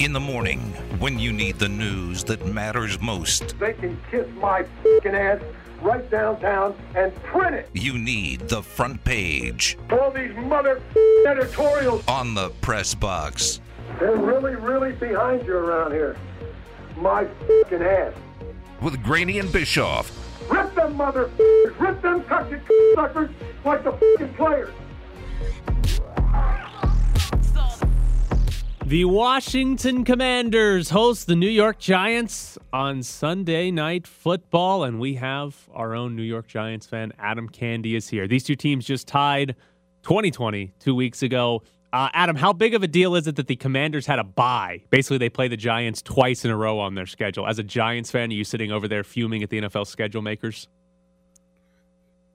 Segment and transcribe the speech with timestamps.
[0.00, 0.60] In the morning,
[0.98, 5.40] when you need the news that matters most, They can kiss my fucking ass
[5.82, 7.68] right downtown and print it.
[7.74, 10.80] you need the front page All these mother
[11.26, 13.60] editorials, on the press box.
[13.98, 16.16] they're really, really behind you around here.
[16.96, 18.14] My fucking ass.
[18.80, 20.10] With Graney and Bischoff,
[20.50, 21.30] Rip them mother
[21.78, 22.56] rip them cocky
[22.94, 23.30] suckers
[23.64, 24.72] like the fucking players.
[28.90, 35.68] The Washington Commanders host the New York Giants on Sunday Night Football, and we have
[35.72, 38.26] our own New York Giants fan, Adam Candee, is here.
[38.26, 39.54] These two teams just tied
[40.02, 41.62] 2020 two weeks ago.
[41.92, 44.82] Uh, Adam, how big of a deal is it that the Commanders had a bye?
[44.90, 47.46] Basically, they play the Giants twice in a row on their schedule.
[47.46, 50.66] As a Giants fan, are you sitting over there fuming at the NFL schedule makers?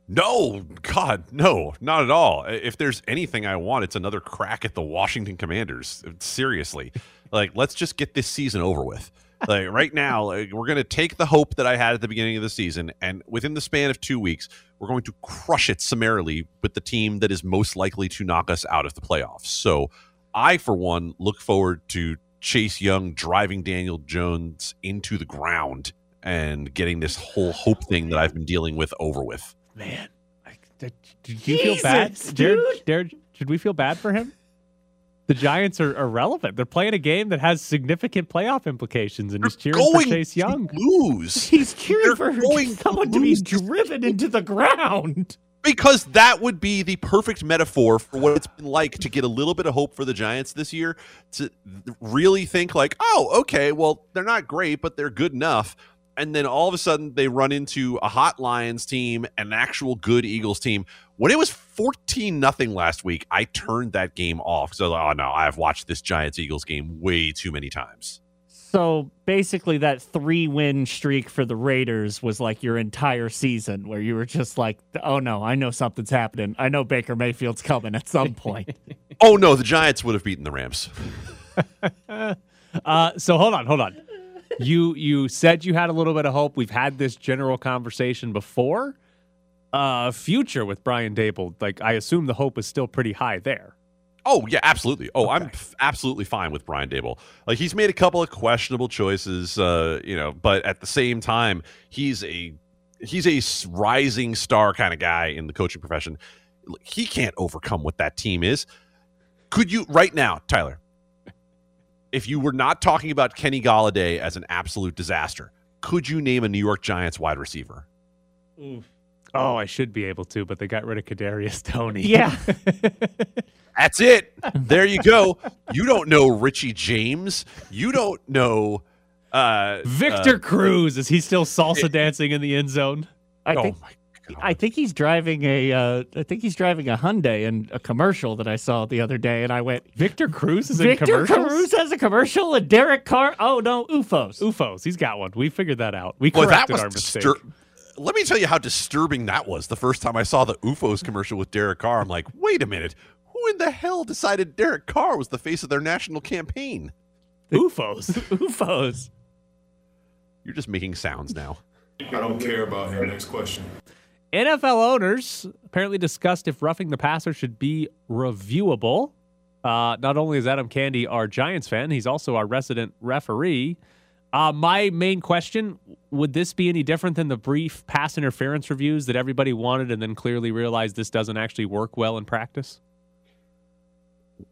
[0.08, 2.46] No, God, no, not at all.
[2.46, 6.04] If there's anything I want, it's another crack at the Washington Commanders.
[6.20, 6.92] Seriously,
[7.32, 9.12] like let's just get this season over with.
[9.48, 12.08] Like right now, like, we're going to take the hope that I had at the
[12.08, 14.48] beginning of the season, and within the span of two weeks,
[14.80, 18.50] we're going to crush it summarily with the team that is most likely to knock
[18.50, 19.48] us out of the playoffs.
[19.48, 19.90] So,
[20.34, 26.74] I, for one, look forward to Chase Young driving Daniel Jones into the ground and
[26.74, 29.56] getting this whole hope thing that I've been dealing with over with.
[29.76, 30.08] Man,
[30.46, 32.16] I, did, did you feel bad?
[32.16, 32.86] Jared, dude.
[32.86, 34.34] Jared, should we feel bad for him?
[35.28, 36.56] The Giants are irrelevant.
[36.56, 40.34] They're playing a game that has significant playoff implications, and he's cheering for going Chase
[40.34, 40.70] to Young.
[40.72, 45.38] lose He's cheering They're for going someone to be driven into the ground.
[45.64, 49.28] because that would be the perfect metaphor for what it's been like to get a
[49.28, 50.96] little bit of hope for the Giants this year.
[51.34, 51.50] To
[52.00, 55.76] really think like, oh, okay, well, they're not great, but they're good enough.
[56.18, 59.96] And then all of a sudden they run into a hot Lions team an actual
[59.96, 60.86] good Eagles team.
[61.18, 64.74] When it was 14 nothing last week, I turned that game off.
[64.74, 68.22] So, oh no, I've watched this Giants Eagles game way too many times.
[68.48, 74.02] So basically, that three win streak for the Raiders was like your entire season, where
[74.02, 76.58] you were just like, oh no, I know something's happening.
[76.60, 78.72] I know Baker Mayfield's coming at some point.
[79.22, 80.90] Oh no, the Giants would have beaten the Rams.
[82.84, 83.96] Uh, so hold on, hold on.
[84.60, 86.56] You you said you had a little bit of hope.
[86.56, 88.96] We've had this general conversation before.
[89.74, 93.76] Uh, future with Brian Daboll, like I assume the hope is still pretty high there.
[94.26, 95.10] Oh yeah, absolutely.
[95.14, 97.20] Oh, I'm f- absolutely fine with Brian Daboll.
[97.46, 101.20] Like he's made a couple of questionable choices, uh, you know, but at the same
[101.20, 102.54] time, he's a
[103.02, 106.18] he's a rising star kind of guy in the coaching profession.
[106.82, 108.66] He can't overcome what that team is.
[109.50, 110.80] Could you right now, Tyler?
[112.16, 116.46] If you were not talking about Kenny Golladay as an absolute disaster, could you name
[116.46, 117.88] a New York Giants wide receiver?
[119.34, 122.04] Oh, I should be able to, but they got rid of Kadarius Toney.
[122.04, 122.34] yeah.
[123.78, 124.34] That's it.
[124.56, 125.38] There you go.
[125.74, 127.44] You don't know Richie James.
[127.70, 128.84] You don't know
[129.34, 133.10] uh Victor uh, Cruz is he still salsa dancing in the end zone?
[133.46, 133.98] I oh think my god.
[134.42, 138.36] I think he's driving a uh, I think he's driving a Hyundai in a commercial
[138.38, 141.48] that I saw the other day, and I went, Victor Cruz is in Victor commercials.
[141.48, 143.36] Cruz has a commercial, and Derek Carr.
[143.40, 144.42] Oh no, UFOs.
[144.42, 145.32] Ufos, he's got one.
[145.36, 146.16] We figured that out.
[146.20, 147.24] We Boy, that corrected was our mistake.
[147.24, 147.52] distur-
[147.98, 149.68] Let me tell you how disturbing that was.
[149.68, 152.66] The first time I saw the UFOs commercial with Derek Carr, I'm like, wait a
[152.66, 152.96] minute.
[153.34, 156.92] Who in the hell decided Derek Carr was the face of their national campaign?
[157.52, 158.12] Ufos.
[158.30, 159.10] UFOs.
[160.44, 161.58] You're just making sounds now.
[162.00, 163.08] I don't care about him.
[163.08, 163.64] Next question.
[164.36, 169.12] NFL owners apparently discussed if roughing the passer should be reviewable.
[169.64, 173.78] Uh, not only is Adam Candee our Giants fan, he's also our resident referee.
[174.34, 175.80] Uh, my main question
[176.12, 180.02] would this be any different than the brief pass interference reviews that everybody wanted and
[180.02, 182.82] then clearly realized this doesn't actually work well in practice?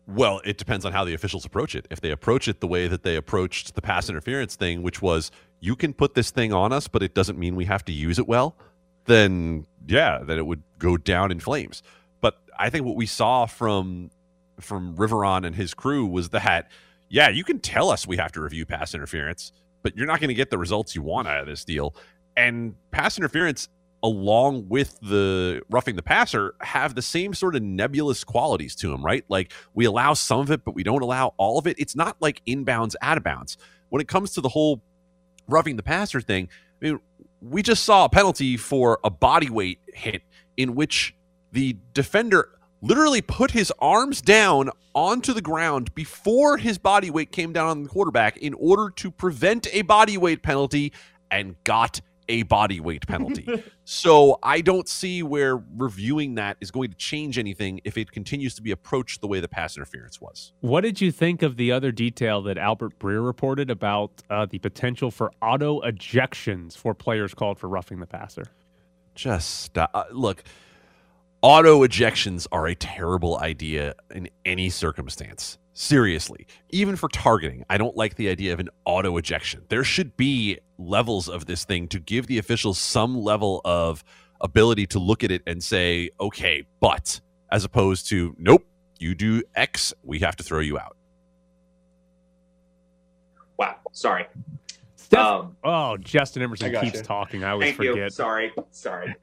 [0.07, 1.87] Well, it depends on how the officials approach it.
[1.91, 5.31] If they approach it the way that they approached the pass interference thing, which was
[5.59, 8.19] you can put this thing on us, but it doesn't mean we have to use
[8.19, 8.55] it well,
[9.05, 11.83] then yeah, then it would go down in flames.
[12.21, 14.11] But I think what we saw from
[14.59, 16.69] from Riveron and his crew was that
[17.09, 19.51] yeah, you can tell us we have to review pass interference,
[19.83, 21.95] but you're not going to get the results you want out of this deal.
[22.35, 23.69] And pass interference
[24.01, 29.03] along with the roughing the passer have the same sort of nebulous qualities to them,
[29.03, 29.23] right?
[29.29, 31.77] Like we allow some of it, but we don't allow all of it.
[31.79, 33.57] It's not like inbounds, out of bounds.
[33.89, 34.81] When it comes to the whole
[35.47, 36.49] roughing the passer thing,
[36.81, 36.99] I mean,
[37.43, 40.23] we just saw a penalty for a body weight hit
[40.55, 41.13] in which
[41.51, 42.49] the defender
[42.81, 47.83] literally put his arms down onto the ground before his body weight came down on
[47.83, 50.93] the quarterback in order to prevent a body weight penalty
[51.31, 53.63] and got a body weight penalty.
[53.85, 58.55] so I don't see where reviewing that is going to change anything if it continues
[58.55, 60.53] to be approached the way the pass interference was.
[60.61, 64.59] What did you think of the other detail that Albert Breer reported about uh, the
[64.59, 68.45] potential for auto ejections for players called for roughing the passer?
[69.15, 70.43] Just uh, look,
[71.43, 75.59] auto ejections are a terrible idea in any circumstance.
[75.73, 79.63] Seriously, even for targeting, I don't like the idea of an auto ejection.
[79.69, 84.03] There should be levels of this thing to give the officials some level of
[84.41, 87.19] ability to look at it and say, okay, but,
[87.51, 88.63] as opposed to, nope,
[88.99, 90.95] you do X, we have to throw you out.
[93.57, 93.75] Wow.
[93.91, 94.27] Sorry.
[94.95, 97.03] Steph- Um, oh, Justin Emerson keeps you.
[97.03, 97.43] talking.
[97.43, 97.93] I always Thank you.
[97.93, 98.13] forget.
[98.13, 98.51] Sorry.
[98.71, 99.15] Sorry.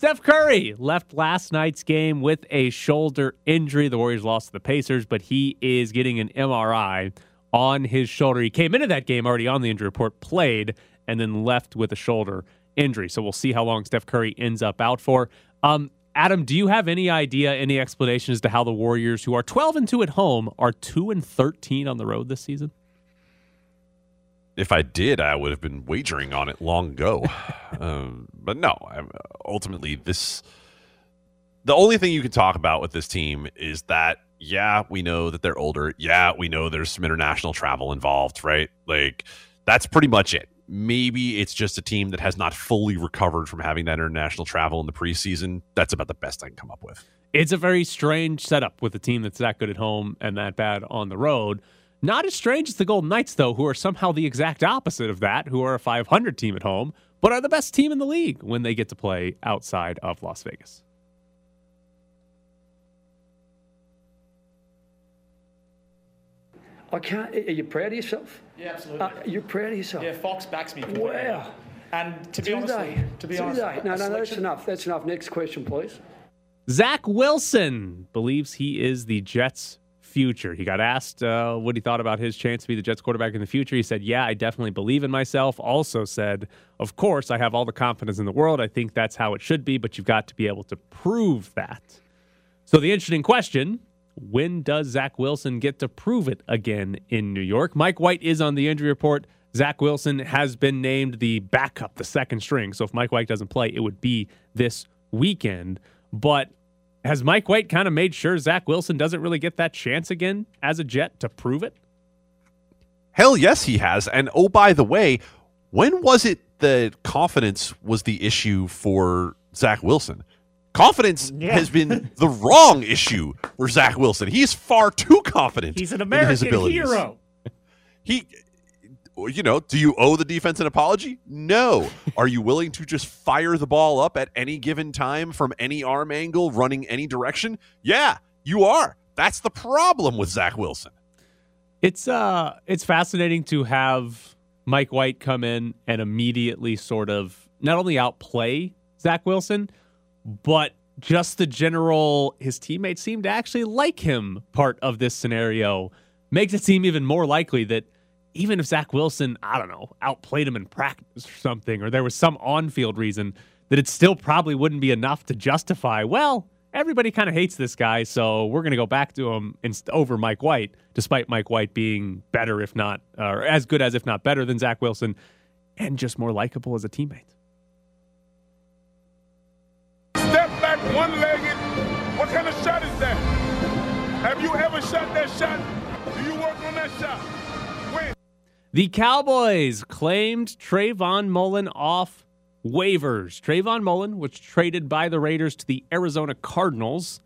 [0.00, 3.86] Steph Curry left last night's game with a shoulder injury.
[3.86, 7.12] The Warriors lost to the Pacers, but he is getting an MRI
[7.52, 8.40] on his shoulder.
[8.40, 10.74] He came into that game already on the injury report, played,
[11.06, 13.10] and then left with a shoulder injury.
[13.10, 15.28] So we'll see how long Steph Curry ends up out for.
[15.62, 19.34] Um, Adam, do you have any idea, any explanation as to how the Warriors, who
[19.34, 22.70] are 12 and 2 at home, are 2 and 13 on the road this season?
[24.60, 27.24] If I did, I would have been wagering on it long ago.
[27.80, 29.10] um, but no, I'm,
[29.44, 30.42] ultimately, this
[31.64, 35.30] the only thing you can talk about with this team is that yeah, we know
[35.30, 35.92] that they're older.
[35.98, 38.70] Yeah, we know there's some international travel involved, right?
[38.86, 39.24] Like
[39.66, 40.48] that's pretty much it.
[40.66, 44.80] Maybe it's just a team that has not fully recovered from having that international travel
[44.80, 45.62] in the preseason.
[45.74, 47.06] That's about the best I can come up with.
[47.32, 50.56] It's a very strange setup with a team that's that good at home and that
[50.56, 51.60] bad on the road.
[52.02, 55.20] Not as strange as the Golden Knights, though, who are somehow the exact opposite of
[55.20, 58.06] that, who are a 500 team at home, but are the best team in the
[58.06, 60.82] league when they get to play outside of Las Vegas.
[66.92, 67.34] I can't.
[67.34, 68.42] Are you proud of yourself?
[68.58, 69.06] Yeah, absolutely.
[69.06, 70.02] Uh, you're proud of yourself.
[70.02, 71.10] yeah, Fox backs me completely.
[71.10, 71.52] Wow.
[71.92, 73.80] And to be Do honest, to be Do honest, they?
[73.80, 74.66] a No, no, that's enough.
[74.66, 75.04] That's enough.
[75.06, 76.00] Next question, please.
[76.68, 79.78] Zach Wilson believes he is the Jets'
[80.10, 80.54] future.
[80.54, 83.34] He got asked uh, what he thought about his chance to be the Jets quarterback
[83.34, 83.76] in the future.
[83.76, 85.58] He said, Yeah, I definitely believe in myself.
[85.60, 86.48] Also said,
[86.78, 88.60] Of course, I have all the confidence in the world.
[88.60, 91.54] I think that's how it should be, but you've got to be able to prove
[91.54, 92.00] that.
[92.64, 93.80] So, the interesting question
[94.16, 97.74] when does Zach Wilson get to prove it again in New York?
[97.74, 99.26] Mike White is on the injury report.
[99.56, 102.72] Zach Wilson has been named the backup, the second string.
[102.72, 105.80] So, if Mike White doesn't play, it would be this weekend.
[106.12, 106.50] But
[107.04, 110.46] has Mike White kind of made sure Zach Wilson doesn't really get that chance again
[110.62, 111.74] as a Jet to prove it?
[113.12, 114.06] Hell yes, he has.
[114.08, 115.18] And oh, by the way,
[115.70, 120.22] when was it that confidence was the issue for Zach Wilson?
[120.72, 121.52] Confidence Yeah.
[121.52, 124.28] has been the wrong issue for Zach Wilson.
[124.28, 125.78] He's far too confident.
[125.78, 127.18] He's an in his American hero.
[128.02, 128.26] He,
[129.16, 131.18] you know, do you owe the defense an apology?
[131.26, 131.90] No.
[132.16, 135.82] Are you willing to just fire the ball up at any given time from any
[135.82, 137.58] arm angle, running any direction?
[137.82, 138.96] Yeah, you are.
[139.14, 140.92] That's the problem with Zach Wilson.
[141.82, 144.36] It's uh it's fascinating to have
[144.66, 149.70] Mike White come in and immediately sort of not only outplay Zach Wilson,
[150.42, 155.90] but just the general his teammates seem to actually like him part of this scenario
[156.30, 157.84] makes it seem even more likely that
[158.34, 162.04] even if Zach Wilson, I don't know, outplayed him in practice or something, or there
[162.04, 163.34] was some on-field reason,
[163.68, 167.74] that it still probably wouldn't be enough to justify, well, everybody kind of hates this
[167.74, 171.50] guy, so we're going to go back to him inst- over Mike White, despite Mike
[171.50, 175.16] White being better, if not, or as good as, if not better than Zach Wilson,
[175.76, 177.24] and just more likable as a teammate.
[180.16, 181.56] Step back one-legged.
[182.18, 183.16] What kind of shot is that?
[184.22, 185.58] Have you ever shot that shot?
[186.16, 187.39] Do you work on that shot?
[188.72, 192.24] The Cowboys claimed Trayvon Mullen off
[192.64, 193.40] waivers.
[193.40, 197.20] Trayvon Mullen was traded by the Raiders to the Arizona Cardinals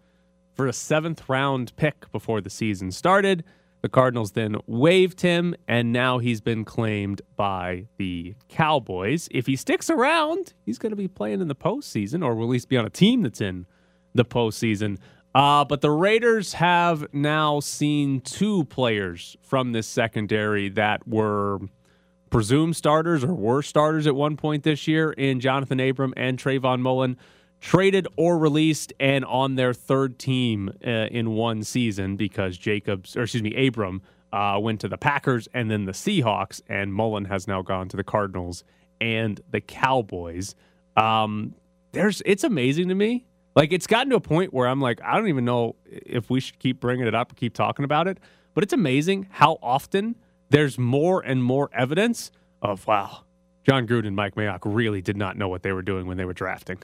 [0.54, 3.44] for a seventh round pick before the season started.
[3.82, 9.28] The Cardinals then waived him, and now he's been claimed by the Cowboys.
[9.30, 12.52] If he sticks around, he's going to be playing in the postseason, or will at
[12.52, 13.66] least be on a team that's in
[14.14, 14.96] the postseason.
[15.34, 21.58] Uh, but the Raiders have now seen two players from this secondary that were
[22.30, 26.80] presumed starters or were starters at one point this year in Johnathan Abram and Trayvon
[26.80, 27.16] Mullen
[27.60, 33.22] traded or released and on their third team uh, in one season because Jacobs or
[33.22, 37.48] excuse me Abram uh, went to the Packers and then the Seahawks and Mullen has
[37.48, 38.64] now gone to the Cardinals
[39.00, 40.54] and the Cowboys.
[40.96, 41.54] Um,
[41.92, 43.26] there's it's amazing to me.
[43.54, 46.40] Like it's gotten to a point where I'm like I don't even know if we
[46.40, 48.18] should keep bringing it up, keep talking about it.
[48.54, 50.16] But it's amazing how often
[50.50, 52.30] there's more and more evidence
[52.62, 53.24] of wow
[53.64, 56.24] Jon Gruden and Mike Mayock really did not know what they were doing when they
[56.24, 56.78] were drafting.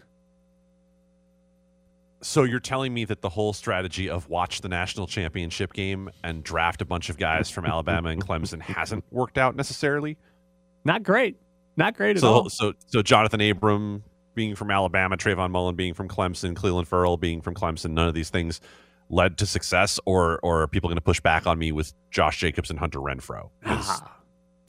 [2.22, 6.44] So you're telling me that the whole strategy of watch the national championship game and
[6.44, 10.18] draft a bunch of guys from Alabama and Clemson hasn't worked out necessarily?
[10.84, 11.38] Not great.
[11.76, 12.50] Not great at so, all.
[12.50, 17.40] So, so Johnathan Abram being from Alabama, Trayvon Mullen being from Clemson, Clelin Ferrell being
[17.40, 18.60] from Clemson, none of these things
[19.08, 22.38] led to success, or or are people going to push back on me with Josh
[22.38, 23.50] Jacobs and Hunter Renfrow?
[23.64, 24.18] Ah,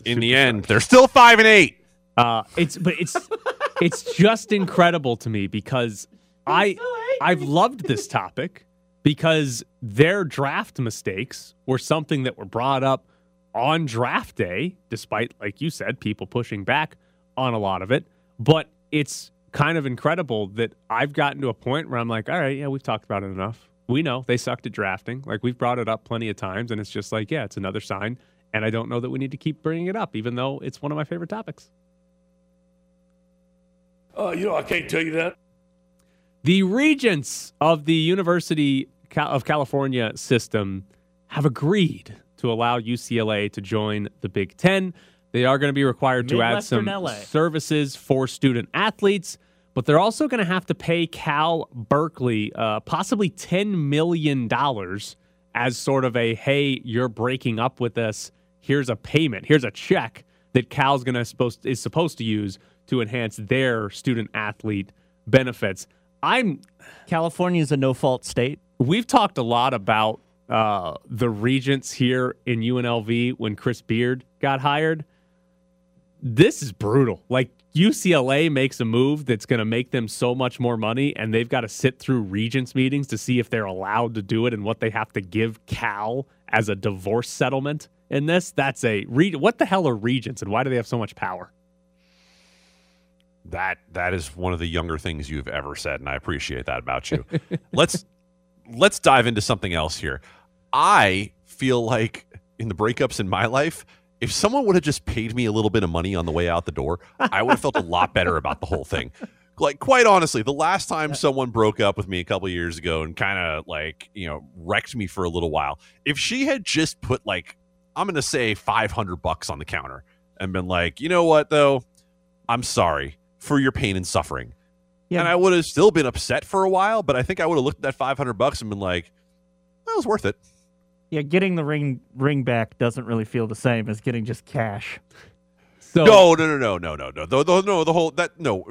[0.05, 1.77] in the end, they're still five and eight.
[2.17, 3.15] Uh, it's but it's
[3.81, 6.07] it's just incredible to me because
[6.45, 6.77] I
[7.21, 8.65] I've loved this topic
[9.03, 13.05] because their draft mistakes were something that were brought up
[13.53, 16.97] on draft day, despite like you said, people pushing back
[17.37, 18.05] on a lot of it.
[18.39, 22.39] But it's kind of incredible that I've gotten to a point where I'm like, all
[22.39, 23.69] right, yeah, we've talked about it enough.
[23.87, 25.23] We know they sucked at drafting.
[25.25, 27.81] Like we've brought it up plenty of times, and it's just like, yeah, it's another
[27.81, 28.17] sign.
[28.53, 30.81] And I don't know that we need to keep bringing it up, even though it's
[30.81, 31.69] one of my favorite topics.
[34.17, 35.35] Uh, you know, I can't tell you that.
[36.43, 40.85] The regents of the University of California system
[41.27, 44.93] have agreed to allow UCLA to join the Big Ten.
[45.31, 47.13] They are going to be required to add some LA.
[47.15, 49.37] services for student athletes,
[49.73, 54.49] but they're also going to have to pay Cal Berkeley uh, possibly $10 million
[55.55, 58.31] as sort of a hey, you're breaking up with us.
[58.59, 59.45] Here's a payment.
[59.45, 63.89] Here's a check that Cal's going to supposed is supposed to use to enhance their
[63.89, 64.91] student athlete
[65.27, 65.87] benefits.
[66.21, 66.61] I'm
[67.07, 68.59] California is a no fault state.
[68.79, 70.19] we've talked a lot about
[70.49, 75.05] uh, the regents here in UNLV when Chris Beard got hired.
[76.21, 77.23] This is brutal.
[77.29, 81.33] Like UCLA makes a move that's going to make them so much more money, and
[81.33, 84.53] they've got to sit through regents meetings to see if they're allowed to do it
[84.53, 87.87] and what they have to give Cal as a divorce settlement.
[88.09, 90.87] In this, that's a re- what the hell are regents, and why do they have
[90.87, 91.51] so much power?
[93.45, 96.79] That that is one of the younger things you've ever said, and I appreciate that
[96.79, 97.25] about you.
[97.73, 98.05] let's
[98.75, 100.21] let's dive into something else here.
[100.73, 102.25] I feel like
[102.59, 103.85] in the breakups in my life,
[104.21, 106.47] if someone would have just paid me a little bit of money on the way
[106.47, 109.11] out the door, I would have felt a lot better about the whole thing.
[109.59, 113.03] Like quite honestly, the last time someone broke up with me a couple years ago
[113.03, 116.63] and kind of like, you know, wrecked me for a little while, if she had
[116.63, 117.57] just put like
[117.95, 120.03] I'm going to say 500 bucks on the counter
[120.39, 121.83] and been like, "You know what though?
[122.47, 124.53] I'm sorry for your pain and suffering."
[125.09, 125.19] Yeah.
[125.19, 127.55] And I would have still been upset for a while, but I think I would
[127.55, 129.11] have looked at that 500 bucks and been like,
[129.85, 130.37] that was worth it.
[131.11, 134.99] Yeah, getting the ring ring back doesn't really feel the same as getting just cash.
[135.79, 137.83] So No, no, no, no, no, no, no, no, no, no.
[137.83, 138.65] The whole that no,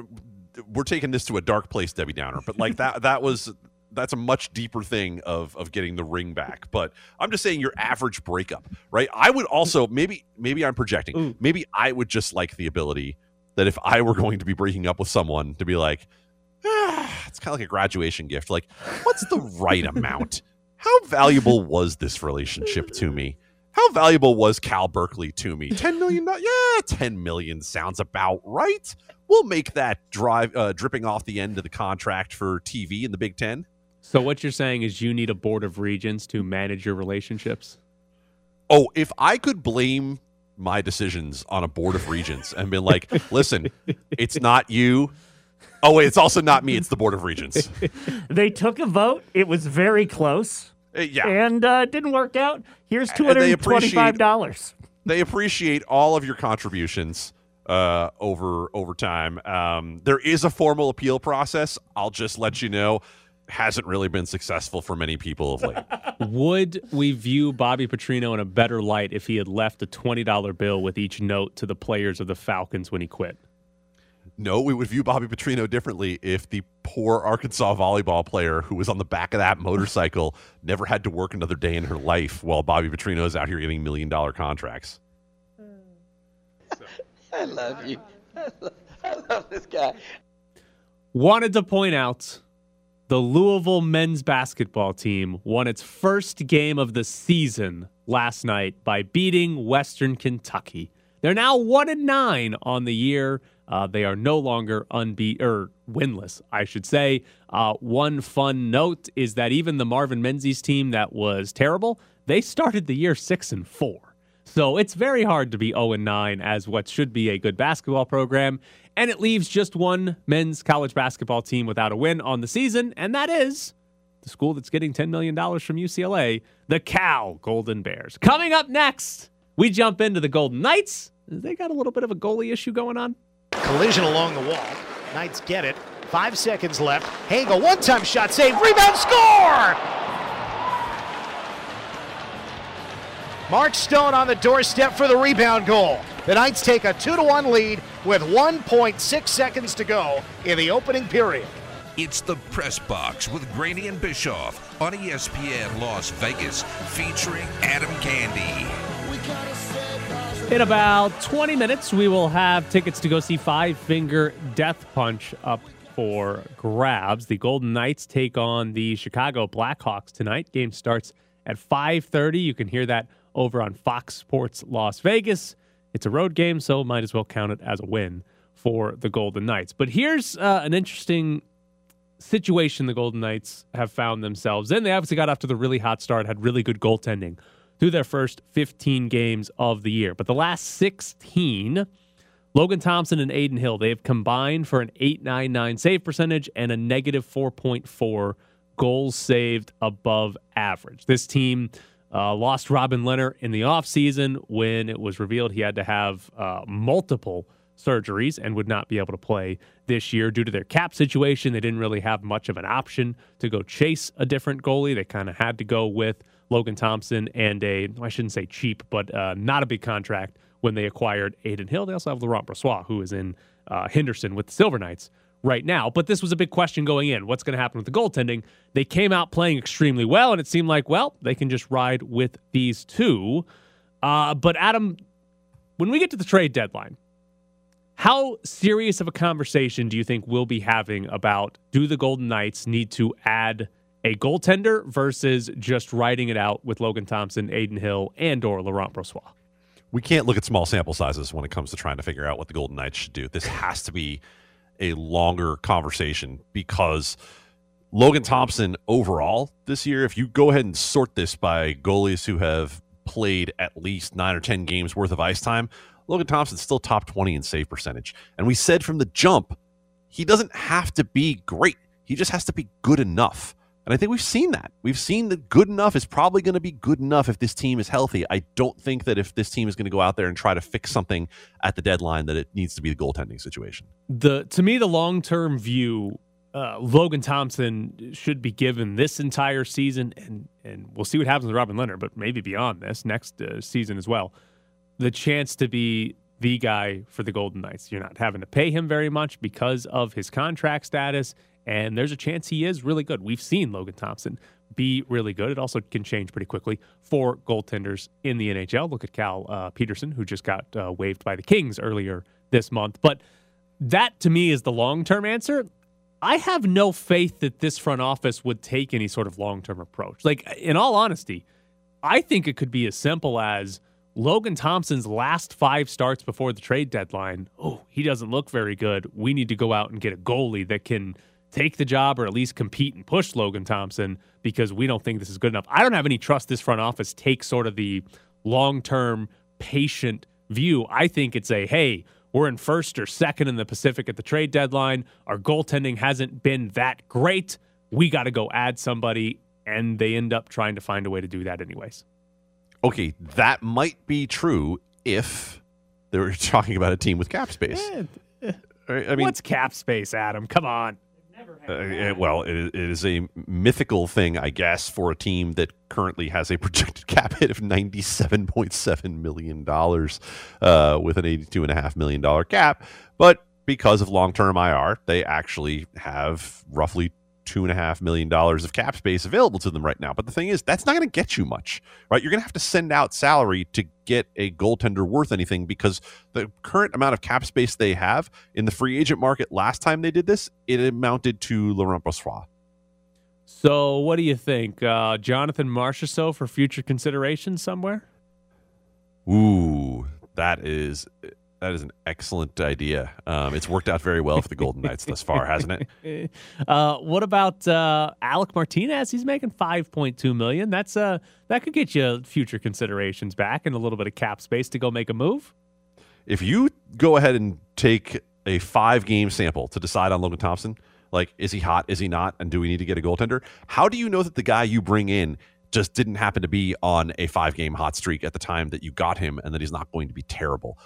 [0.73, 2.39] we're taking this to a dark place, Debbie Downer.
[2.45, 3.53] But like that, that was
[3.91, 6.69] that's a much deeper thing of of getting the ring back.
[6.71, 9.07] But I'm just saying your average breakup, right?
[9.13, 11.17] I would also maybe maybe I'm projecting.
[11.17, 11.35] Ooh.
[11.39, 13.17] Maybe I would just like the ability
[13.55, 16.07] that if I were going to be breaking up with someone to be like,
[16.65, 18.49] ah, it's kind of like a graduation gift.
[18.49, 18.65] Like,
[19.03, 20.41] what's the right amount?
[20.81, 23.37] How valuable was this relationship to me?
[23.71, 25.69] How valuable was Cal Berkeley to me?
[25.69, 26.25] Ten million?
[26.25, 28.95] Yeah, ten million sounds about right.
[29.27, 33.11] We'll make that drive uh, dripping off the end of the contract for TV in
[33.11, 33.67] the Big Ten.
[34.01, 37.77] So what you're saying is you need a board of regents to manage your relationships.
[38.67, 40.19] Oh, if I could blame
[40.57, 43.67] my decisions on a board of regents and been like, listen,
[44.17, 45.11] it's not you.
[45.83, 46.75] Oh wait, it's also not me.
[46.75, 47.69] It's the board of regents.
[48.29, 49.23] They took a vote.
[49.33, 52.61] It was very close, Uh, yeah, and uh, it didn't work out.
[52.87, 54.75] Here's two And hundred they and twenty-five dollars.
[55.05, 57.33] they appreciate all of your contributions
[57.67, 59.39] uh, over over time.
[59.45, 61.77] Um, there is a formal appeal process.
[61.95, 62.99] I'll just let you know,
[63.47, 65.77] hasn't really been successful for many people of late.
[66.19, 70.57] Would we view Bobby Petrino in a better light if he had left a $20
[70.57, 73.37] bill with each note to the players of the Falcons when he quit?
[74.41, 78.89] No, we would view Bobby Petrino differently if the poor Arkansas volleyball player who was
[78.89, 82.43] on the back of that motorcycle never had to work another day in her life
[82.43, 84.99] while Bobby Petrino is out here getting million dollar contracts.
[87.33, 88.01] I love you.
[88.35, 89.93] I love, I love this guy.
[91.13, 92.39] Wanted to point out
[93.09, 99.03] the Louisville men's basketball team won its first game of the season last night by
[99.03, 100.91] beating Western Kentucky.
[101.21, 103.41] They're now one and nine on the year.
[103.67, 107.23] Uh, they are no longer unbeat or winless, I should say.
[107.49, 112.41] Uh, one fun note is that even the Marvin Menzies team that was terrible, they
[112.41, 114.15] started the year six and four.
[114.43, 117.55] So it's very hard to be 0 and 9 as what should be a good
[117.55, 118.59] basketball program.
[118.97, 122.93] And it leaves just one men's college basketball team without a win on the season,
[122.97, 123.73] and that is
[124.21, 128.17] the school that's getting $10 million from UCLA, the Cal Golden Bears.
[128.19, 129.30] Coming up next,
[129.61, 131.11] we jump into the Golden Knights.
[131.27, 133.15] They got a little bit of a goalie issue going on.
[133.51, 134.65] Collision along the wall.
[135.13, 135.77] Knights get it.
[136.09, 137.05] Five seconds left.
[137.29, 138.59] Hagel, one time shot save.
[138.59, 139.77] Rebound score!
[143.51, 145.99] Mark Stone on the doorstep for the rebound goal.
[146.25, 150.71] The Knights take a 2 to 1 lead with 1.6 seconds to go in the
[150.71, 151.45] opening period.
[151.97, 159.00] It's the Press Box with Graney and Bischoff on ESPN Las Vegas, featuring Adam Candee.
[160.51, 165.33] In about 20 minutes, we will have tickets to go see Five Finger Death Punch
[165.43, 165.61] up
[165.95, 167.25] for grabs.
[167.25, 170.51] The Golden Knights take on the Chicago Blackhawks tonight.
[170.51, 171.13] Game starts
[171.45, 172.39] at 5:30.
[172.41, 175.55] You can hear that over on Fox Sports Las Vegas.
[175.93, 179.09] It's a road game, so might as well count it as a win for the
[179.09, 179.73] Golden Knights.
[179.73, 181.41] But here's uh, an interesting
[182.19, 184.83] situation the Golden Knights have found themselves in.
[184.83, 187.37] They obviously got off to the really hot start, had really good goaltending
[187.81, 190.13] through their first 15 games of the year.
[190.13, 191.87] But the last 16,
[192.53, 196.77] Logan Thompson and Adin Hill, they have combined for an 899 save percentage and a
[196.77, 198.35] negative 4.4
[198.77, 201.07] goals saved above average.
[201.07, 201.71] This team
[202.13, 206.29] uh, lost Robin Lehner in the offseason when it was revealed he had to have
[206.37, 209.57] uh, multiple surgeries and would not be able to play
[209.87, 211.51] this year due to their cap situation.
[211.51, 214.93] They didn't really have much of an option to go chase a different goalie.
[214.93, 216.17] They kind of had to go with
[216.51, 220.75] Logan Thompson and a, I shouldn't say cheap, but uh, not a big contract when
[220.75, 221.85] they acquired Adin Hill.
[221.85, 223.35] They also have Laurent Brossoit, who is in
[223.67, 225.09] uh, Henderson with the Silver Knights
[225.43, 225.89] right now.
[225.89, 227.25] But this was a big question going in.
[227.25, 228.43] What's going to happen with the goaltending?
[228.73, 232.03] They came out playing extremely well, and it seemed like, well, they can just ride
[232.03, 233.45] with these two.
[234.03, 234.97] Uh, but Adam,
[235.77, 236.97] when we get to the trade deadline,
[237.95, 242.27] how serious of a conversation do you think we'll be having about do the Golden
[242.27, 243.69] Knights need to add
[244.03, 248.93] a goaltender versus just riding it out with Logan Thompson, Adin Hill, and or Laurent
[248.93, 249.31] Brossoit?
[249.91, 252.37] We can't look at small sample sizes when it comes to trying to figure out
[252.37, 253.27] what the Golden Knights should do.
[253.27, 254.21] This has to be
[254.79, 257.17] a longer conversation because
[257.91, 262.37] Logan Thompson overall this year, if you go ahead and sort this by goalies who
[262.37, 265.69] have played at least nine or 10 games worth of ice time,
[266.07, 268.15] Logan Thompson's still top 20 in save percentage.
[268.37, 269.57] And we said from the jump,
[270.07, 271.77] he doesn't have to be great.
[272.05, 273.55] He just has to be good enough.
[273.85, 274.71] And I think we've seen that.
[274.83, 277.79] We've seen that good enough is probably going to be good enough if this team
[277.79, 278.25] is healthy.
[278.29, 280.53] I don't think that if this team is going to go out there and try
[280.53, 281.27] to fix something
[281.63, 283.87] at the deadline, that it needs to be the goaltending situation.
[284.07, 286.19] The to me, the long term view,
[286.53, 291.47] uh, Logan Thompson should be given this entire season, and and we'll see what happens
[291.47, 294.31] with Robin Lehner, but maybe beyond this next uh, season as well.
[294.99, 297.91] The chance to be the guy for the Golden Knights.
[297.91, 301.33] You're not having to pay him very much because of his contract status
[301.65, 303.21] and there's a chance he is really good.
[303.21, 304.39] We've seen Logan Thompson
[304.75, 305.51] be really good.
[305.51, 308.89] It also can change pretty quickly for goaltenders in the NHL.
[308.89, 312.71] Look at Cal uh, Petersen, who just got uh, waived by the Kings earlier this
[312.71, 312.99] month.
[313.01, 313.21] But
[313.79, 315.67] that to me is the long term answer.
[316.21, 319.79] I have no faith that this front office would take any sort of long term
[319.79, 320.23] approach.
[320.23, 321.45] Like, in all honesty,
[322.03, 323.79] I think it could be as simple as
[324.13, 327.49] Logan Thompson's last five starts before the trade deadline.
[327.57, 329.09] Oh, he doesn't look very good.
[329.15, 331.15] We need to go out and get a goalie that can
[331.51, 335.19] take the job or at least compete and push Logan Thompson because we don't think
[335.19, 335.65] this is good enough.
[335.69, 338.03] I don't have any trust this front office take sort of the
[338.43, 340.85] long term patient view.
[340.89, 344.23] I think it's a hey, we're in first or second in the Pacific at the
[344.23, 345.05] trade deadline.
[345.27, 347.57] Our goaltending hasn't been that great.
[347.91, 349.39] We got to go add somebody.
[349.65, 352.03] And they end up trying to find a way to do that, anyways.
[352.83, 355.61] Okay, that might be true if
[356.09, 357.79] they were talking about a team with cap space.
[358.41, 358.53] Eh,
[358.89, 360.47] I mean, what's cap space, Adam?
[360.47, 360.97] Come on.
[361.67, 366.29] Uh, well, it, it is a mythical thing, I guess, for a team that currently
[366.29, 372.83] has a projected cap hit of $97.7 million uh, with an $82.5 million cap.
[373.17, 377.11] But because of long term IR, they actually have roughly
[377.45, 380.13] two and a half million dollars of cap space available to them right now.
[380.13, 382.21] But the thing is, that's not going to get you much, right?
[382.21, 386.01] You're going to have to send out salary to get a goaltender worth anything because
[386.33, 390.01] the current amount of cap space they have in the free agent market last time
[390.01, 392.45] they did this, it amounted to Laurent Brossoit.
[393.45, 398.05] So, what do you think, uh, Jonathan Marchessault for future consideration somewhere?
[399.29, 401.05] Ooh, that is
[401.61, 403.11] that is an excellent idea.
[403.27, 406.31] Um, it's worked out very well for the Golden Knights thus far, hasn't it?
[406.67, 409.11] Uh, what about uh, Alec Martinez?
[409.11, 410.69] He's making five point two million.
[410.69, 414.41] That's uh, that could get you future considerations back and a little bit of cap
[414.41, 415.53] space to go make a move.
[416.25, 420.77] If you go ahead and take a five game sample to decide on Logan Thompson,
[421.11, 423.41] like is he hot, is he not, and do we need to get a goaltender?
[423.67, 425.37] How do you know that the guy you bring in
[425.71, 428.83] just didn't happen to be on a five game hot streak at the time that
[428.83, 430.77] you got him, and that he's not going to be terrible?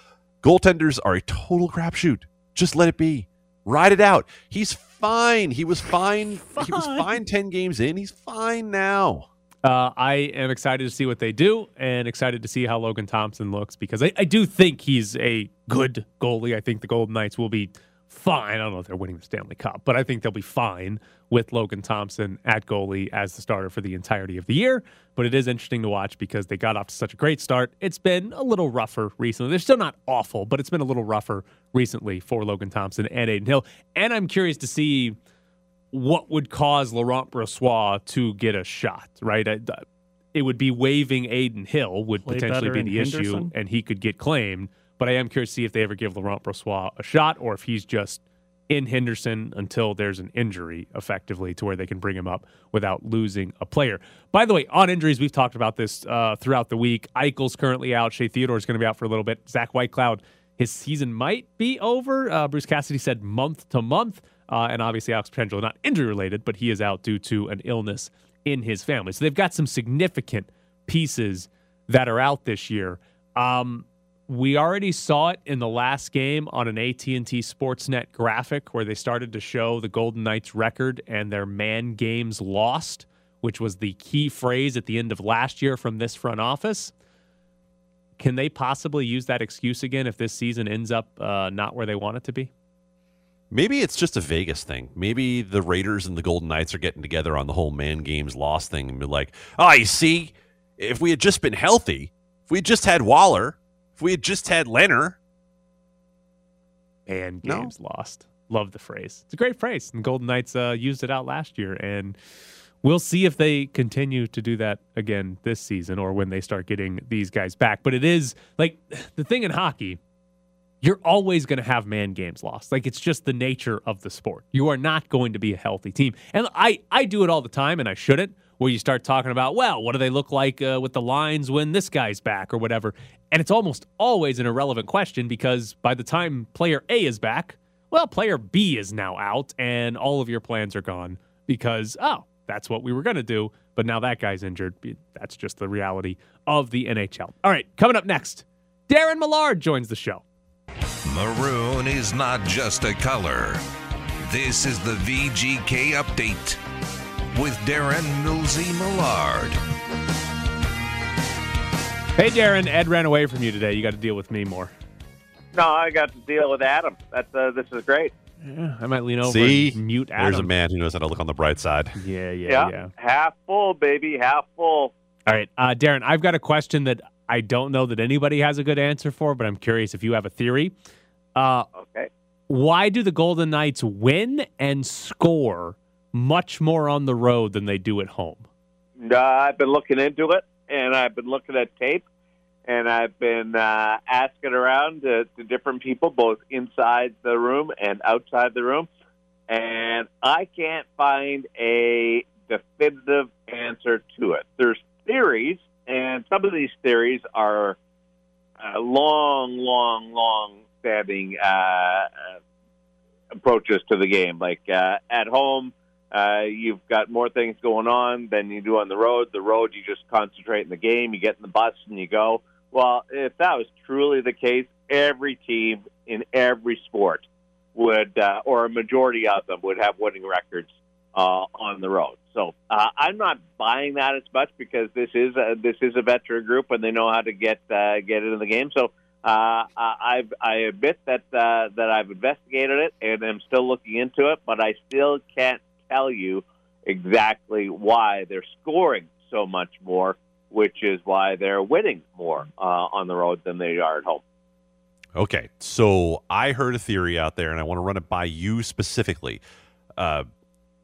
[0.46, 2.22] Goaltenders are a total crapshoot.
[2.54, 3.26] Just let it be.
[3.64, 4.28] Ride it out.
[4.48, 5.50] He's fine.
[5.50, 6.38] He was fine.
[6.64, 7.96] He was fine 10 games in.
[7.96, 9.30] He's fine now.
[9.64, 13.06] Uh, I am excited to see what they do and excited to see how Logan
[13.06, 16.54] Thompson looks because I, I do think he's a good goalie.
[16.54, 17.72] I think the Golden Knights will be
[18.16, 18.54] fine.
[18.54, 20.98] I don't know if they're winning the Stanley Cup, but I think they'll be fine
[21.30, 24.82] with Logan Thompson at goalie as the starter for the entirety of the year.
[25.14, 27.72] But it is interesting to watch because they got off to such a great start.
[27.80, 29.50] It's been a little rougher recently.
[29.50, 33.30] They're still not awful, but it's been a little rougher recently for Logan Thompson and
[33.30, 33.64] Adin Hill.
[33.94, 35.16] And I'm curious to see
[35.90, 39.46] what would cause Laurent Brossoit to get a shot, right?
[40.34, 44.00] It would be waiving Adin Hill would Play potentially be the issue, and he could
[44.00, 44.68] get claimed.
[44.98, 47.54] But I am curious to see if they ever give Laurent Brossoit a shot or
[47.54, 48.20] if he's just
[48.68, 53.04] in Henderson until there's an injury effectively to where they can bring him up without
[53.04, 54.00] losing a player.
[54.32, 57.06] By the way, on injuries, we've talked about this uh, throughout the week.
[57.14, 58.12] Eichel's currently out.
[58.12, 59.48] Shea Theodore's going to be out for a little bit.
[59.48, 60.20] Zach Whitecloud,
[60.56, 62.30] his season might be over.
[62.30, 64.20] Uh, Bruce Cassidy said month to month.
[64.48, 67.60] Uh, and obviously, Alex Pietrangelo, not injury related, but he is out due to an
[67.64, 68.10] illness
[68.44, 69.12] in his family.
[69.12, 70.50] So they've got some significant
[70.86, 71.48] pieces
[71.88, 72.98] that are out this year.
[73.34, 73.84] Um,
[74.28, 78.94] we already saw it in the last game on an AT&T Sportsnet graphic where they
[78.94, 83.06] started to show the Golden Knights record and their man games lost,
[83.40, 86.92] which was the key phrase at the end of last year from this front office.
[88.18, 91.86] Can they possibly use that excuse again if this season ends up uh, not where
[91.86, 92.52] they want it to be?
[93.48, 94.88] Maybe it's just a Vegas thing.
[94.96, 98.34] Maybe the Raiders and the Golden Knights are getting together on the whole man games
[98.34, 100.32] lost thing and be like, oh, you see,
[100.78, 102.12] if we had just been healthy,
[102.44, 103.56] if we just had Waller,
[103.96, 105.14] if we had just had Leonard,
[107.08, 107.62] Man No.
[107.62, 108.26] games lost.
[108.48, 109.22] Love the phrase.
[109.24, 109.90] It's a great phrase.
[109.94, 111.72] And Golden Knights uh, used it out last year.
[111.74, 112.16] And
[112.82, 116.66] we'll see if they continue to do that again this season or when they start
[116.66, 117.82] getting these guys back.
[117.82, 118.78] But it is like
[119.16, 119.98] the thing in hockey,
[120.80, 122.70] you're always going to have man games lost.
[122.70, 124.44] Like it's just the nature of the sport.
[124.52, 126.14] You are not going to be a healthy team.
[126.34, 129.30] And I, I do it all the time, and I shouldn't, where you start talking
[129.30, 132.54] about, well, what do they look like uh, with the lines when this guy's back
[132.54, 132.94] or whatever.
[133.30, 137.56] And it's almost always an irrelevant question because by the time player A is back,
[137.90, 142.24] well, player B is now out, and all of your plans are gone because, oh,
[142.46, 143.50] that's what we were going to do.
[143.74, 144.74] But now that guy's injured.
[145.14, 146.16] That's just the reality
[146.46, 147.32] of the NHL.
[147.44, 148.44] All right, coming up next,
[148.88, 150.22] Darren Millard joins the show.
[151.14, 153.58] Maroon is not just a color.
[154.30, 156.56] This is the VGK update
[157.38, 159.52] with Darren Millsy Millard.
[162.16, 163.72] Hey, Darren, Ed ran away from you today.
[163.74, 164.70] You got to deal with me more.
[165.54, 166.96] No, I got to deal with Adam.
[167.12, 168.12] That's uh, this is great.
[168.44, 170.24] Yeah, I might lean over see, and mute Adam.
[170.24, 171.90] there's a man who knows how to look on the bright side.
[172.04, 172.88] Yeah, yeah, yeah.
[172.96, 174.94] half full, baby, half full.
[175.26, 178.58] All right, uh, Darren, I've got a question that I don't know that anybody has
[178.58, 180.72] a good answer for, but I'm curious if you have a theory.
[181.34, 182.08] Uh, Okay.
[182.46, 185.76] why do the Golden Knights win and score
[186.16, 188.46] much more on the road than they do at home?
[189.10, 192.06] Uh, I've been looking into it, and I've been looking at tape,
[192.64, 198.00] and I've been uh, asking around to, to different people, both inside the room and
[198.02, 198.88] outside the room,
[199.48, 204.46] and I can't find a definitive answer to it.
[204.56, 207.76] There's theories, and some of these theories are
[208.58, 212.06] uh, long, long, long standing uh,
[213.30, 214.38] approaches to the game.
[214.38, 215.72] Like uh, at home,
[216.12, 219.28] uh, you've got more things going on than you do on the road.
[219.32, 221.14] The road, you just concentrate in the game.
[221.14, 222.42] You get in the bus and you go.
[222.70, 227.26] Well, if that was truly the case, every team in every sport
[227.74, 230.70] would, uh, or a majority of them, would have winning records
[231.14, 232.16] uh, on the road.
[232.34, 236.02] So uh, I'm not buying that as much because this is a, this is a
[236.02, 238.70] veteran group and they know how to get uh, get into the game.
[238.76, 238.92] So
[239.24, 244.32] uh, I I admit that uh, that I've investigated it and am still looking into
[244.32, 246.44] it, but I still can't tell you
[246.84, 250.16] exactly why they're scoring so much more,
[250.50, 254.22] which is why they're winning more uh, on the road than they are at home.
[255.14, 258.24] Okay, so I heard a theory out there, and I want to run it by
[258.24, 259.40] you specifically.
[259.96, 260.24] Uh,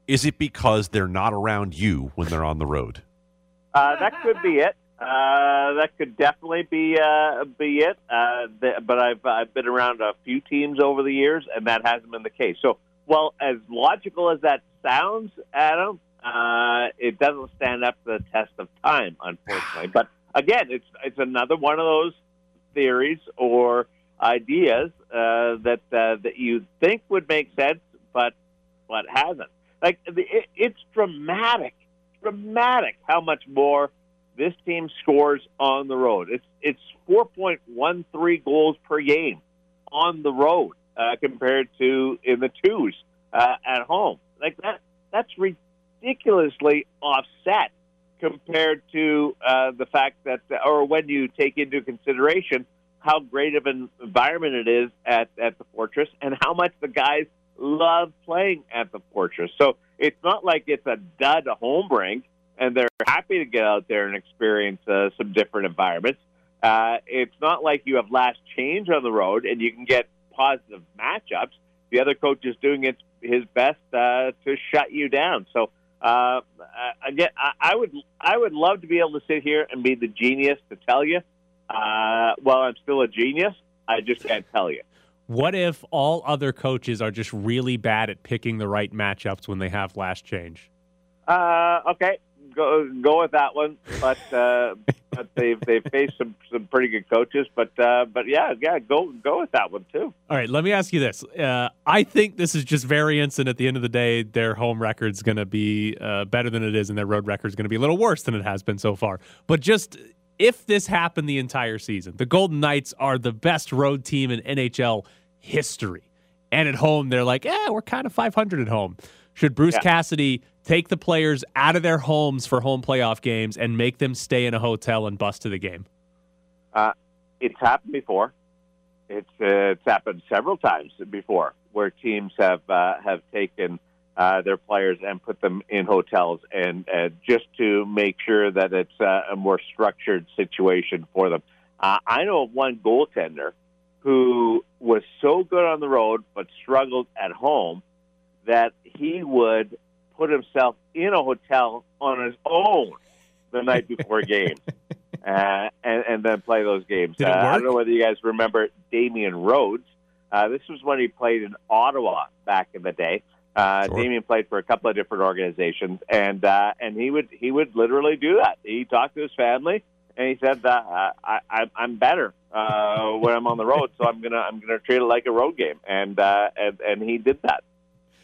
[0.09, 3.03] is it because they're not around you when they're on the road?
[3.75, 4.75] Uh, that could be it.
[4.99, 7.99] Uh, that could definitely be uh, be it.
[8.09, 8.47] Uh,
[8.81, 12.23] but I've I've been around a few teams over the years, and that hasn't been
[12.23, 12.57] the case.
[12.63, 18.25] So, well, as logical as that sounds, Adam, uh, it doesn't stand up to the
[18.33, 19.89] test of time, unfortunately.
[19.89, 22.13] But again, it's it's another one of those
[22.75, 23.87] theories or
[24.21, 27.81] ideas uh, that uh, that you think would make sense,
[28.13, 28.35] but
[28.89, 29.51] but hasn't.
[29.83, 31.75] Like it, it's dramatic,
[32.23, 33.91] dramatic how much more
[34.37, 36.29] this team scores on the road.
[36.31, 39.41] It's it's four point one three goals per game
[39.91, 40.73] on the road.
[40.97, 42.95] Uh, compared to in the twos
[43.33, 44.19] uh, at home.
[44.41, 44.81] Like that,
[45.13, 47.71] that's ridiculously offset
[48.21, 52.67] compared to uh, the fact that, or when you take into consideration
[53.01, 56.89] how great of an environment it is at, at the Fortress and how much the
[56.89, 57.27] guys
[57.59, 59.51] love playing at the Fortress.
[59.59, 62.25] So it's not like it's a dud home rink
[62.59, 66.21] and they're happy to get out there and experience uh, some different environments.
[66.63, 70.09] Uh, it's not like you have last change on the road and you can get
[70.33, 71.53] positive matchups.
[71.91, 72.85] The other coach is doing
[73.21, 75.47] his best uh, to shut you down.
[75.53, 76.41] So uh,
[77.07, 79.95] again, I, I would I would love to be able to sit here and be
[79.95, 81.21] the genius to tell you.
[81.71, 83.55] Uh, well, I'm still a genius.
[83.87, 84.83] I just can't tell you.
[85.27, 89.59] What if all other coaches are just really bad at picking the right matchups when
[89.59, 90.71] they have last change?
[91.27, 92.19] Uh, okay,
[92.55, 93.79] go go with that one.
[94.01, 94.75] But uh,
[95.11, 97.47] but they've they've faced some some pretty good coaches.
[97.55, 100.13] But uh, but yeah yeah go go with that one too.
[100.31, 101.25] All right, let me ask you this.
[101.25, 104.55] Uh, I think this is just variance, and at the end of the day, their
[104.55, 107.65] home record's going to be uh, better than it is, and their road record's going
[107.65, 109.21] to be a little worse than it has been so far.
[109.47, 109.99] But just
[110.39, 114.41] if this happened the entire season, the Golden Knights are the best road team in
[114.41, 115.05] NHL
[115.39, 116.11] history,
[116.51, 118.97] and at home they're like, yeah, we're kind of 500 at home.
[119.35, 119.81] Should Bruce Yeah.
[119.81, 124.15] Cassidy take the players out of their homes for home playoff games and make them
[124.15, 125.87] stay in a hotel and bust to the game?
[126.73, 126.93] Uh,
[127.41, 128.33] it's happened before.
[129.09, 133.79] It's uh, it's happened several times before where teams have uh, have taken
[134.17, 138.73] uh, their players and put them in hotels and uh, just to make sure that
[138.73, 141.43] it's uh, a more structured situation for them.
[141.81, 143.53] Uh, I know of one goaltender
[144.01, 147.83] who was so good on the road but struggled at home
[148.47, 149.77] that he would
[150.17, 152.93] put himself in a hotel on his own
[153.51, 154.61] the night before games.
[155.25, 157.17] Uh, and, and then play those games.
[157.21, 159.85] Uh, I don't know whether you guys remember Damian Rhodes.
[160.33, 163.23] Uh, this was when he played in Ottawa back in the day.
[163.55, 163.99] Uh, Sure.
[163.99, 167.77] Damian played for a couple of different organizations, and uh, and he would he would
[167.77, 168.59] literally do that.
[168.65, 169.85] He talked to his family,
[170.17, 174.07] and he said, uh, I, I, "I'm better uh, when I'm on the road, so
[174.09, 177.19] I'm gonna I'm gonna treat it like a road game." And uh, and and he
[177.19, 177.63] did that.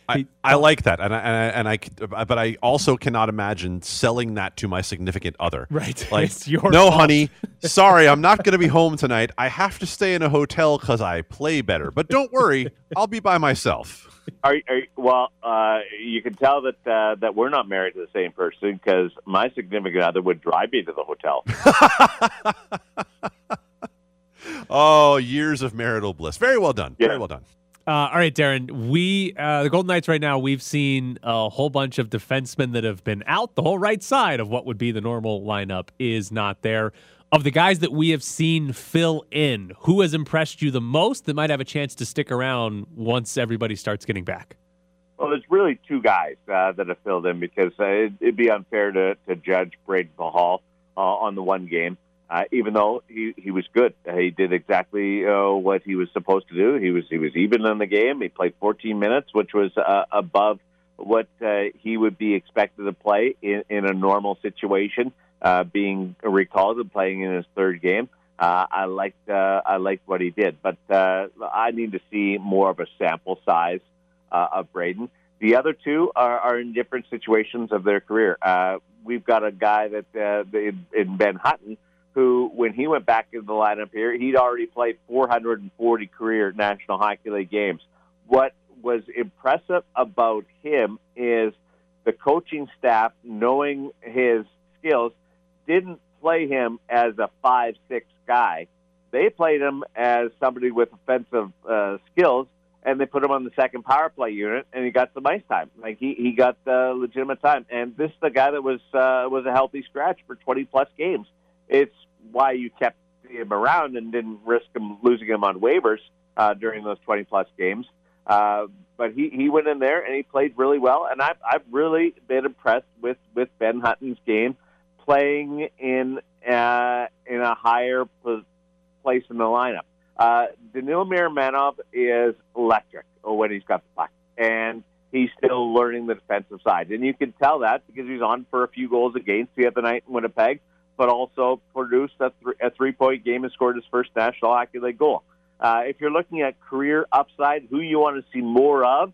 [0.08, 3.28] I, I like that, and I, and I, and I c- but I also cannot
[3.28, 5.66] imagine selling that to my significant other.
[5.70, 6.06] Right.
[6.12, 9.30] Like, It's your no, fault." honey, sorry, I'm not going to be home tonight.
[9.36, 11.90] I have to stay in a hotel because I play better.
[11.90, 14.06] But don't worry, I'll be by myself.
[14.44, 18.08] Are, are well, uh, you can tell that uh, that we're not married to the
[18.12, 21.44] same person because my significant other would drive me to the hotel.
[24.70, 26.36] Oh, years of marital bliss.
[26.36, 26.94] Very well done.
[26.98, 27.08] Yeah.
[27.08, 27.44] Very well done.
[27.88, 28.90] Uh, all right, Darren.
[28.90, 30.38] We uh, the Golden Knights right now.
[30.38, 33.54] We've seen a whole bunch of defensemen that have been out.
[33.54, 36.92] The whole right side of what would be the normal lineup is not there.
[37.32, 41.24] Of the guys that we have seen fill in, who has impressed you the most
[41.24, 44.56] that might have a chance to stick around once everybody starts getting back?
[45.16, 48.50] Well, there's really two guys uh, that have filled in because uh, it, it'd be
[48.50, 50.62] unfair to, to judge Braden Mahal
[50.94, 51.96] uh, on the one game,
[52.30, 53.94] uh, even though he, he was good.
[54.04, 56.74] He did exactly uh, what he was supposed to do.
[56.74, 58.20] He was he was even in the game.
[58.20, 60.60] He played 14 minutes, which was uh, above
[60.96, 65.12] what uh, he would be expected to play in, in a normal situation.
[65.40, 68.08] Uh, being recalled and playing in his third game,
[68.40, 72.80] uh, I liked I liked what he did, but I need to see more of
[72.80, 73.80] a sample size
[74.30, 75.08] of Braden.
[75.38, 78.36] The other two are, are in different situations of their career.
[79.04, 81.78] We've got a guy that in Ben Hutton
[82.18, 86.98] who, when he went back into the lineup here, he'd already played 440 career National
[86.98, 87.80] Hockey League games.
[88.26, 91.54] What was impressive about him is
[92.02, 94.44] the coaching staff, knowing his
[94.80, 95.12] skills,
[95.68, 98.66] didn't play him as a five six guy.
[99.12, 102.48] They played him as somebody with offensive uh, skills,
[102.82, 105.42] and they put him on the second power play unit, and he got some ice
[105.48, 105.70] time.
[105.80, 109.30] Like he he got uh, legitimate time, and this is the guy that was uh,
[109.30, 111.28] was a healthy scratch for twenty plus games.
[111.68, 111.94] It's
[112.32, 112.96] why you kept
[113.28, 116.00] him around and didn't risk him losing him on waivers
[116.36, 117.86] uh, during those twenty plus games.
[118.26, 121.62] Uh, but he, he went in there and he played really well, and I've I've
[121.70, 124.56] really been impressed with with Ben Hutton's game,
[125.04, 128.42] playing in uh, in a higher pl-
[129.02, 129.82] place in the lineup.
[130.16, 136.14] Uh, Daniil Miromanov is electric when he's got the puck, and he's still learning the
[136.14, 136.90] defensive side.
[136.90, 139.80] And you can tell that because he's on for a few goals against the other
[139.80, 140.60] night in Winnipeg,
[140.98, 144.98] but also produced a, th- a three-point game and scored his first National Hockey League
[144.98, 145.22] goal.
[145.58, 149.12] Uh, if you're looking at career upside, who you want to see more of,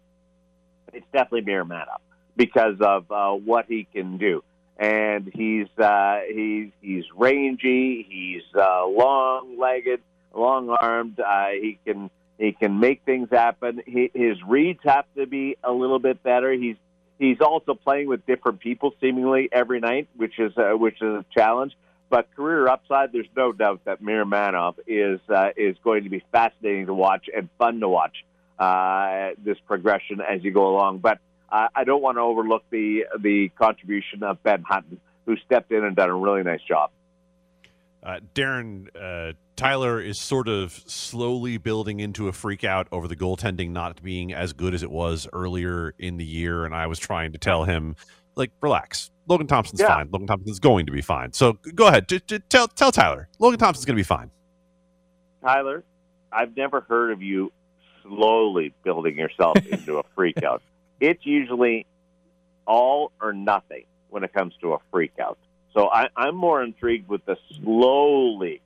[0.92, 2.00] it's definitely Miromanov
[2.36, 4.42] because of uh, what he can do.
[4.76, 8.04] And he's uh, he's he's rangy.
[8.08, 10.00] He's uh, long-legged,
[10.34, 11.20] long-armed.
[11.20, 13.82] Uh, he can He can make things happen.
[13.86, 16.50] He, his reads have to be a little bit better.
[16.52, 16.76] He's
[17.28, 21.24] he's also playing with different people seemingly every night, which is uh, which is a
[21.32, 21.76] challenge.
[22.10, 26.87] But career upside, there's no doubt that Miromanov is uh, is going to be fascinating
[26.87, 28.24] to watch and fun to watch
[28.58, 30.98] uh, this progression as you go along.
[30.98, 31.18] But
[31.50, 35.84] uh, I don't want to overlook the the contribution of Ben Hutton, who stepped in
[35.84, 36.90] and done a really nice job.
[38.04, 43.16] Uh, Darren, uh, Tyler is sort of slowly building into a freak out over the
[43.16, 46.66] goaltending not being as good as it was earlier in the year.
[46.66, 47.96] And I was trying to tell him,
[48.36, 49.10] like, relax.
[49.26, 49.88] Logan Thompson's Yeah.
[49.88, 50.08] fine.
[50.12, 51.32] Logan Thompson's going to be fine.
[51.32, 52.06] So go ahead.
[52.50, 53.28] Tell, tell Tyler.
[53.38, 54.30] Logan Thompson's going to be fine.
[55.42, 55.82] Tyler,
[56.30, 57.52] I've never heard of you
[58.02, 60.60] slowly building yourself into a freak out.
[61.00, 61.86] It's usually
[62.66, 65.38] all or nothing when it comes to a freak out.
[65.74, 68.62] So I, I'm more intrigued with the slowly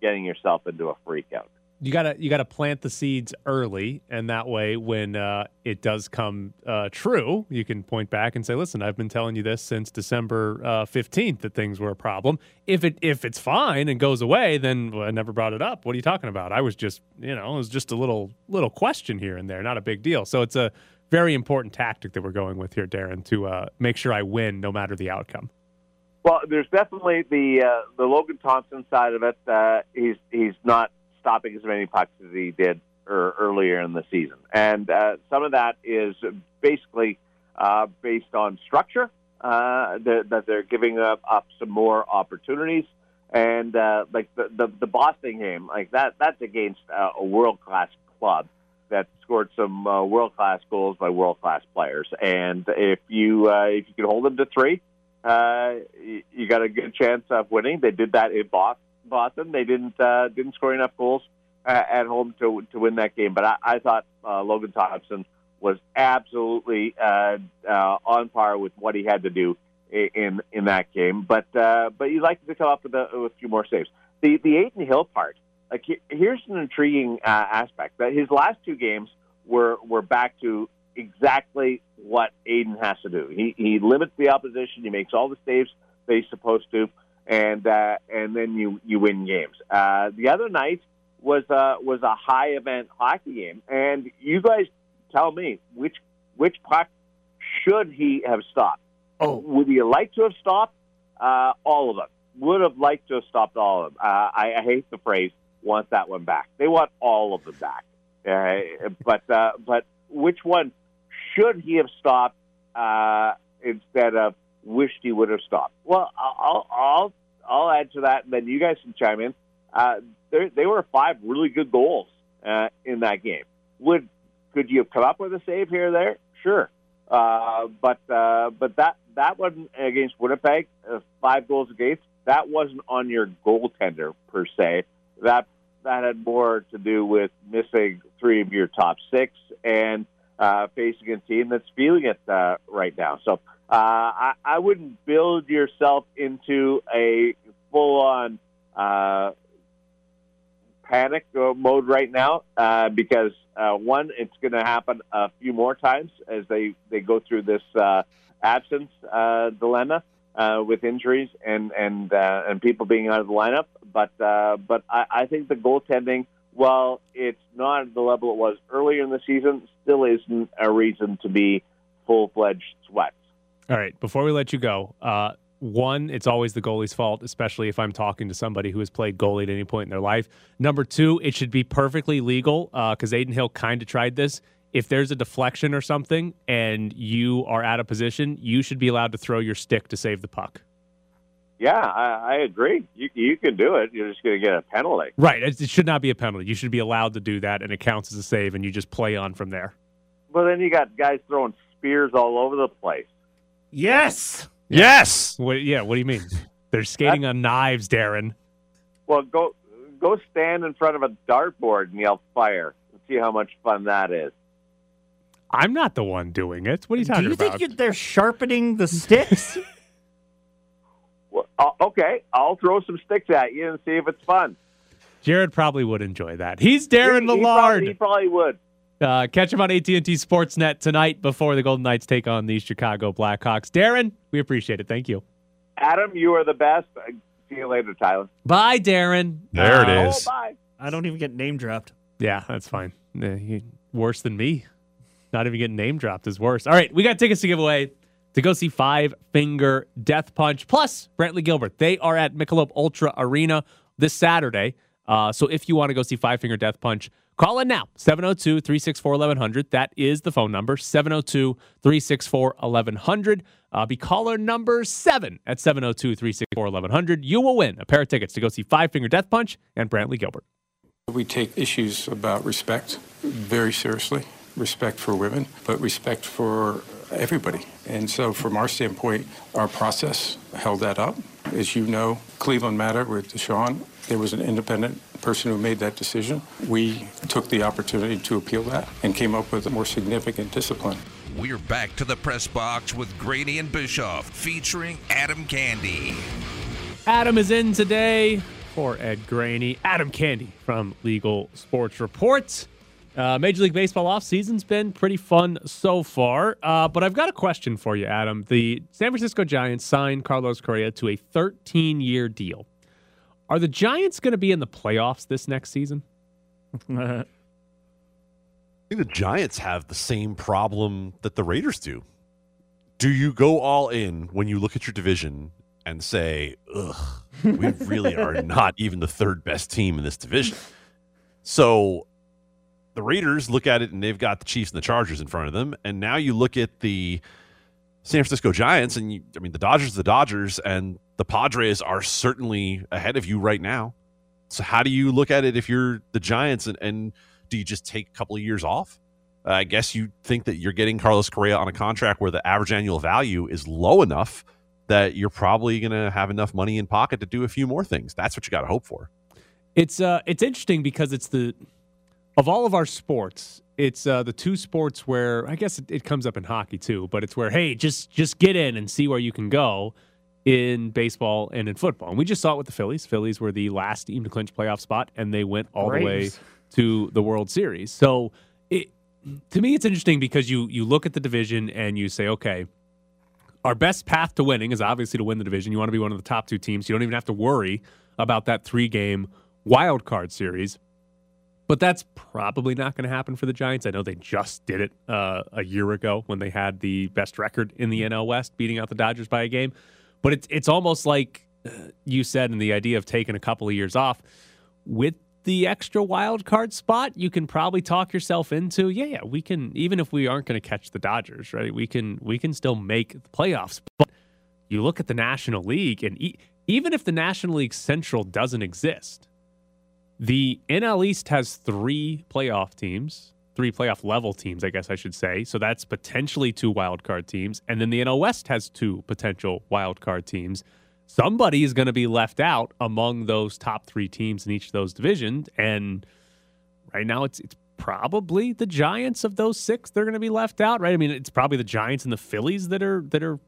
[0.00, 1.48] getting yourself into a freak out.
[1.80, 6.06] you gotta you gotta plant the seeds early, and that way, when uh, it does
[6.06, 9.60] come uh, true, you can point back and say, "Listen, I've been telling you this
[9.60, 12.38] since December fifteenth that things were a problem.
[12.68, 15.84] If it if it's fine and goes away, then well, I never brought it up.
[15.84, 16.52] What are you talking about?
[16.52, 19.60] I was just you know it was just a little little question here and there,
[19.64, 20.24] not a big deal.
[20.24, 20.70] So it's a
[21.10, 24.60] very important tactic that we're going with here, Darren, to uh, make sure I win
[24.60, 25.50] no matter the outcome.
[26.22, 29.36] Well, there's definitely the uh, the Logan Thompson side of it.
[29.46, 34.04] Uh, he's he's not stopping as many pucks as he did er, earlier in the
[34.10, 36.14] season, and uh, some of that is
[36.60, 37.18] basically
[37.56, 39.10] uh, based on structure.
[39.40, 42.84] Uh, that, that they're giving up, up some more opportunities,
[43.30, 47.58] and uh, like the, the the Boston game, like that that's against uh, a world
[47.60, 47.88] class
[48.20, 48.46] club
[48.90, 53.64] that scored some uh, world class goals by world class players, and if you uh,
[53.64, 54.80] if you can hold them to three
[55.24, 57.80] uh, you, you got a good chance of winning.
[57.80, 59.52] They did that in Bos- Boston.
[59.52, 61.22] They didn't uh, didn't score enough goals
[61.64, 63.34] uh, at home to to win that game.
[63.34, 65.24] But I, I thought uh, Logan Thompson
[65.60, 69.56] was absolutely uh, uh, on par with what he had to do
[69.90, 71.22] in in that game.
[71.22, 73.88] But uh, but you like to come up with a, with a few more saves.
[74.20, 75.36] The the Adin Hill part,
[75.70, 79.10] like here's an intriguing uh, aspect that his last two games
[79.46, 83.28] were were back to exactly what Adin has to do.
[83.28, 84.82] He he limits the opposition.
[84.82, 85.70] He makes all the saves
[86.06, 86.88] that he's supposed to,
[87.26, 89.56] and uh, and then you you win games.
[89.70, 90.80] Uh, the other night
[91.20, 94.66] was uh, was a high event hockey game, and you guys
[95.12, 95.96] tell me which
[96.36, 96.88] which puck
[97.62, 98.80] should he have stopped?
[99.20, 100.74] Oh, would he like to have stopped
[101.20, 102.08] uh, all of them?
[102.38, 103.98] Would have liked to have stopped all of them.
[104.02, 105.30] Uh, I, I hate the phrase
[105.62, 107.84] "want that one back." They want all of them back.
[108.26, 110.72] Uh, but uh, but which one
[111.34, 112.36] should he have stopped
[112.74, 115.74] uh, instead of wished he would have stopped?
[115.84, 117.12] Well, I'll I'll
[117.48, 119.34] I'll add to that, and then you guys can chime in.
[119.72, 119.96] Uh,
[120.30, 122.08] there, they were five really good goals
[122.46, 123.44] uh, in that game.
[123.80, 124.08] Would
[124.54, 126.18] could you have come up with a save here or there?
[126.42, 126.70] Sure,
[127.10, 132.80] uh, but uh, but that that one against Winnipeg, uh, five goals against, that wasn't
[132.88, 134.84] on your goaltender per se.
[135.22, 135.46] That
[135.84, 139.32] that had more to do with missing three of your top six
[139.64, 140.06] and
[140.38, 143.20] uh, facing a team that's feeling it uh, right now.
[143.24, 143.34] So
[143.70, 143.74] uh,
[144.28, 147.34] I, I wouldn't build yourself into a
[147.70, 148.38] full-on
[148.76, 149.32] uh,
[150.82, 155.52] panic uh, mode right now uh, because uh, one, it's going to happen a few
[155.52, 158.02] more times as they, they go through this uh,
[158.42, 160.02] absence uh, dilemma
[160.34, 163.66] uh, with injuries and and uh, and people being out of the lineup.
[163.92, 168.36] But uh, but I, I think the goaltending, while it's not at the level it
[168.36, 171.62] was earlier in the season, still isn't a reason to be
[172.06, 173.16] full fledged sweats.
[173.70, 177.68] All right, before we let you go, uh, one, it's always the goalie's fault, especially
[177.68, 180.28] if I'm talking to somebody who has played goalie at any point in their life.
[180.58, 184.40] Number two, it should be perfectly legal because Adin Hill kind of tried this.
[184.72, 188.88] If there's a deflection or something and you are out of position, you should be
[188.88, 190.62] allowed to throw your stick to save the puck.
[191.62, 192.88] Yeah, I, I agree.
[192.96, 193.90] You you can do it.
[193.92, 195.10] You're just going to get a penalty.
[195.16, 195.40] Right.
[195.44, 196.46] It it should not be a penalty.
[196.46, 198.72] You should be allowed to do that, and it counts as a save, and you
[198.72, 199.72] just play on from there.
[200.32, 203.06] Well, then you got guys throwing spears all over the place.
[203.70, 204.48] Yes.
[204.68, 205.38] Yes.
[205.38, 205.82] What, yeah.
[205.82, 206.22] What do you mean?
[206.72, 208.34] They're skating on knives, Darren.
[209.06, 209.54] Well, go
[210.00, 213.84] go stand in front of a dartboard and yell fire and see how much fun
[213.84, 214.32] that is.
[215.48, 216.86] I'm not the one doing it.
[216.88, 217.50] What are you Do talking you about?
[217.50, 219.58] think you're- they're sharpening the sticks?
[221.32, 224.54] Well, uh, okay, I'll throw some sticks at you and see if it's fun.
[225.22, 226.60] Jared probably would enjoy that.
[226.60, 227.42] He's Darren He- he Millard.
[227.42, 228.58] probably- he probably would.
[229.00, 233.12] Uh, catch him on AT&T Sportsnet tonight before the Golden Knights take on the Chicago
[233.12, 233.68] Blackhawks.
[233.70, 234.86] Darren, we appreciate it.
[234.86, 235.24] Thank you.
[235.76, 236.86] Adam, you are the best.
[236.96, 237.10] Uh,
[237.48, 238.28] See you later, Tyler.
[238.46, 239.38] Bye, Darren.
[239.52, 240.26] There it Uh, is.
[240.26, 240.54] Oh, bye.
[240.80, 241.92] I don't even get name dropped.
[242.18, 242.92] Yeah, that's fine.
[243.12, 244.64] Nah, he- worse than me.
[245.34, 246.66] Not even getting name dropped is worse.
[246.66, 247.90] All right, we got tickets to give away
[248.34, 251.78] to go see Five Finger Death Punch plus Brantley Gilbert.
[251.78, 253.64] They are at Michelob Ultra Arena
[253.98, 254.74] this Saturday.
[255.06, 257.88] Uh, so if you want to go see Five Finger Death Punch, call in now
[257.96, 259.70] 702 364 1100.
[259.70, 263.42] That is the phone number 702 364 1100.
[263.72, 267.24] Uh, be caller number seven at 702 364 1100.
[267.24, 269.90] You will win a pair of tickets to go see Five Finger Death Punch and
[269.90, 270.44] Brantley Gilbert.
[271.10, 274.24] We take issues about respect very seriously,
[274.56, 276.82] respect for women, but respect for
[277.12, 277.64] everybody.
[277.86, 281.16] And so, from our standpoint, our process held that up.
[281.46, 285.96] As you know, Cleveland Matter with Deshaun, there was an independent person who made that
[285.96, 286.42] decision.
[286.68, 290.98] We took the opportunity to appeal that and came up with a more significant discipline.
[291.36, 296.16] We're back to the press box with Grady and Bischoff featuring Adam Candee.
[297.06, 298.42] Adam is in today
[298.74, 299.78] for Ed Graney.
[299.84, 302.68] Adam Candee from Legal Sports Reports.
[303.16, 306.56] Uh, Major League Baseball offseason's been pretty fun so far.
[306.62, 308.44] Uh, but I've got a question for you, Adam.
[308.48, 312.66] The San Francisco Giants signed Carlos Correa to a 13 year deal.
[313.50, 316.02] Are the Giants going to be in the playoffs this next season?
[316.88, 317.24] I
[318.88, 322.02] think the Giants have the same problem that the Raiders do.
[322.96, 325.50] Do you go all in when you look at your division
[325.84, 330.56] and say, ugh, we really are not even the third best team in this division?
[331.42, 332.06] So
[332.94, 335.46] the Raiders look at it and they've got the Chiefs and the Chargers in front
[335.46, 335.74] of them.
[335.84, 337.20] And now you look at the
[338.02, 342.02] San Francisco Giants, and you, I mean, the Dodgers, the Dodgers, and the Padres are
[342.02, 343.94] certainly ahead of you right now.
[344.48, 347.12] So, how do you look at it if you're the Giants, and, and
[347.48, 348.98] do you just take a couple of years off?
[349.46, 352.44] Uh, I guess you think that you're getting Carlos Correa on a contract where the
[352.46, 354.44] average annual value is low enough
[354.88, 357.84] that you're probably going to have enough money in pocket to do a few more
[357.84, 358.14] things.
[358.14, 359.10] That's what you got to hope for.
[359.74, 361.54] It's uh, it's interesting because it's the
[362.36, 366.04] of all of our sports, it's uh, the two sports where I guess it, it
[366.04, 369.08] comes up in hockey too, but it's where hey, just just get in and see
[369.08, 369.94] where you can go
[370.44, 372.10] in baseball and in football.
[372.10, 373.06] And we just saw it with the Phillies.
[373.06, 376.30] Phillies were the last team to clinch playoff spot, and they went all the way
[376.74, 377.90] to the World Series.
[377.90, 378.32] So
[378.70, 378.88] it
[379.50, 382.66] to me, it's interesting because you you look at the division and you say, okay,
[383.64, 385.72] our best path to winning is obviously to win the division.
[385.72, 386.88] You want to be one of the top two teams.
[386.88, 387.82] You don't even have to worry
[388.18, 389.28] about that three game
[389.64, 390.78] wild card series.
[391.72, 393.86] But that's probably not going to happen for the Giants.
[393.86, 397.38] I know they just did it uh, a year ago when they had the best
[397.38, 399.72] record in the NL West, beating out the Dodgers by a game.
[400.20, 401.70] But it's it's almost like uh,
[402.04, 404.20] you said, and the idea of taking a couple of years off
[404.84, 405.14] with
[405.44, 409.74] the extra wild card spot, you can probably talk yourself into, yeah, yeah, we can.
[409.74, 411.74] Even if we aren't going to catch the Dodgers, right?
[411.74, 413.80] We can we can still make the playoffs.
[413.96, 414.10] But
[414.68, 418.60] you look at the National League, and e- even if the National League Central doesn't
[418.60, 419.26] exist,
[420.18, 425.14] the NL East has three playoff teams, three playoff level teams, I guess I should
[425.14, 425.44] say.
[425.44, 427.62] So that's potentially two wild card teams.
[427.68, 430.64] And then the NL West has two potential wild card teams.
[431.06, 434.72] Somebody is going to be left out among those top three teams in each of
[434.72, 435.48] those divisions.
[435.58, 436.06] And
[436.94, 439.90] right now it's it's probably the Giants of those six.
[439.90, 440.94] They're going to be left out, right?
[440.94, 443.40] I mean, it's probably the Giants and the Phillies that are that are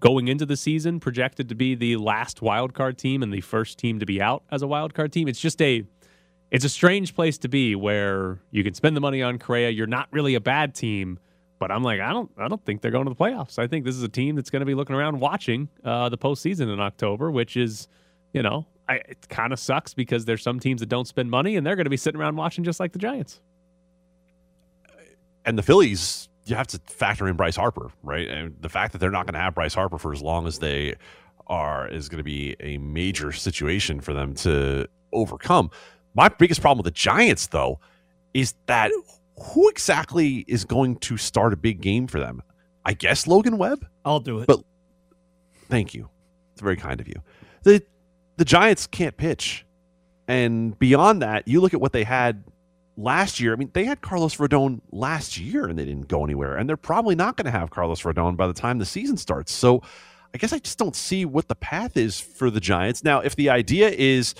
[0.00, 3.78] going into the season projected to be the last wild card team and the first
[3.78, 5.28] team to be out as a wild card team.
[5.28, 5.84] It's just a
[6.50, 9.70] it's a strange place to be where you can spend the money on Correa.
[9.70, 11.18] You're not really a bad team,
[11.58, 13.58] but I'm like, I don't, I don't think they're going to the playoffs.
[13.58, 16.18] I think this is a team that's going to be looking around watching uh, the
[16.18, 17.88] postseason in October, which is,
[18.32, 21.56] you know, I, it kind of sucks because there's some teams that don't spend money
[21.56, 23.40] and they're going to be sitting around watching just like the Giants.
[25.44, 28.28] and the Phillies, you have to factor in Bryce Harper, right?
[28.28, 30.58] And the fact that they're not going to have Bryce Harper for as long as
[30.58, 30.94] they
[31.46, 35.70] are is going to be a major situation for them to overcome.
[36.14, 37.80] My biggest problem with the Giants, though,
[38.32, 38.90] is that
[39.38, 42.42] who exactly is going to start a big game for them?
[42.84, 43.86] I guess Logan Webb.
[44.04, 44.46] I'll do it.
[44.46, 44.60] But
[45.68, 46.08] thank you.
[46.52, 47.16] It's very kind of you.
[47.62, 47.82] The
[48.36, 49.64] the Giants can't pitch.
[50.26, 52.44] And beyond that, you look at what they had
[52.96, 53.52] last year.
[53.52, 56.56] I mean, they had Carlos Rodon last year and they didn't go anywhere.
[56.56, 59.52] And they're probably not going to have Carlos Rodon by the time the season starts.
[59.52, 59.82] So
[60.32, 63.04] I guess I just don't see what the path is for the Giants.
[63.04, 64.34] Now, if the idea is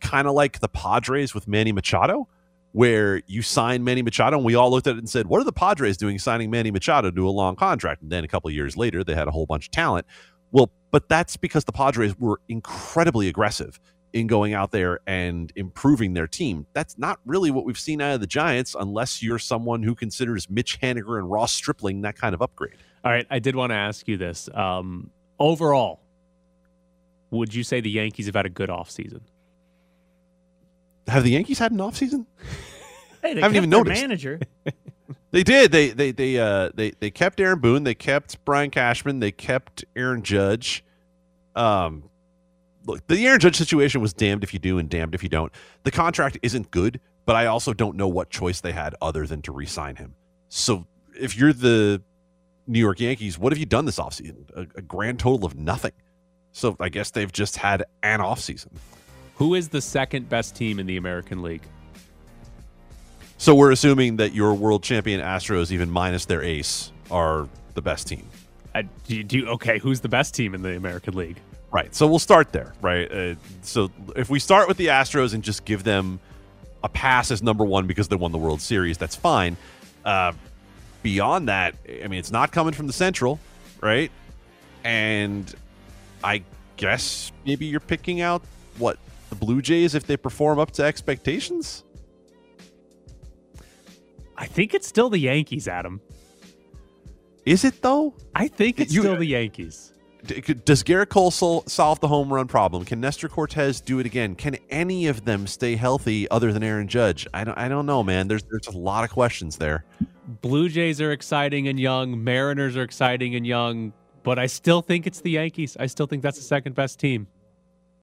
[0.00, 2.28] kind of like the Padres with Manny Machado,
[2.72, 5.44] where you sign Manny Machado, and we all looked at it and said, "What are
[5.44, 8.76] the Padres doing signing Manny Machado to a long contract?" And then a couple years
[8.76, 10.06] later, they had a whole bunch of talent.
[10.50, 13.78] Well, but that's because the Padres were incredibly aggressive
[14.12, 16.66] in going out there and improving their team.
[16.72, 20.48] That's not really what we've seen out of the Giants, unless you're someone who considers
[20.48, 22.76] Mitch Haniger and Ross Stripling that kind of upgrade.
[23.04, 24.48] All right, I did want to ask you this.
[24.54, 26.00] Um, overall,
[27.30, 29.20] would you say the Yankees have had a good offseason?
[31.08, 32.26] Have the Yankees had an offseason?
[33.20, 34.00] Hey, they I haven't even noticed.
[34.00, 34.38] manager.
[35.30, 35.72] They did.
[35.72, 37.82] They they they uh they they kept Aaron Boone.
[37.82, 39.20] They kept Brian Cashman.
[39.20, 40.84] They kept Aaron Judge.
[41.54, 42.04] Um,
[42.86, 45.52] look, the Aaron Judge situation was damned if you do and damned if you don't.
[45.82, 49.42] The contract isn't good, but I also don't know what choice they had other than
[49.42, 50.14] to re-sign him.
[50.48, 50.86] So
[51.18, 52.00] if you're the
[52.66, 54.48] New York Yankees, what have you done this offseason?
[54.56, 55.92] A, a grand total of nothing.
[56.52, 58.68] So I guess they've just had an offseason.
[59.38, 61.62] Who is the second best team in the American League?
[63.38, 68.08] So we're assuming that your world champion Astros, even minus their ace, are the best
[68.08, 68.26] team.
[68.74, 71.38] Uh, do, you, do you- okay, who's the best team in the American League?
[71.70, 71.94] Right.
[71.94, 73.10] So we'll start there, right?
[73.12, 76.18] Uh, so if we start with the Astros and just give them
[76.82, 79.56] a pass as number one because they won the World Series, that's fine.
[80.04, 80.32] Uh,
[81.02, 83.38] beyond that, I mean, it's not coming from the Central,
[83.82, 84.10] right?
[84.82, 85.52] And
[86.24, 86.42] I
[86.76, 88.42] guess maybe you're picking out
[88.78, 88.98] what
[89.30, 91.84] the Blue Jays if they perform up to expectations.
[94.36, 96.00] I think it's still the Yankees, Adam.
[97.44, 98.14] Is it though?
[98.34, 99.92] I think it's You- still the Yankees.
[100.64, 102.84] Does Gerrit Cole sol- solve the home run problem?
[102.84, 104.34] Can Nestor Cortes do it again?
[104.34, 107.26] Can any of them stay healthy other than Aaron Judge?
[107.32, 107.56] I don't.
[107.56, 108.26] I don't know, man.
[108.28, 109.84] There's there's a lot of questions there.
[110.42, 112.22] Blue Jays are exciting and young.
[112.22, 113.92] Mariners are exciting and young.
[114.24, 115.76] But I still think it's the Yankees.
[115.78, 117.28] I still think that's the second best team.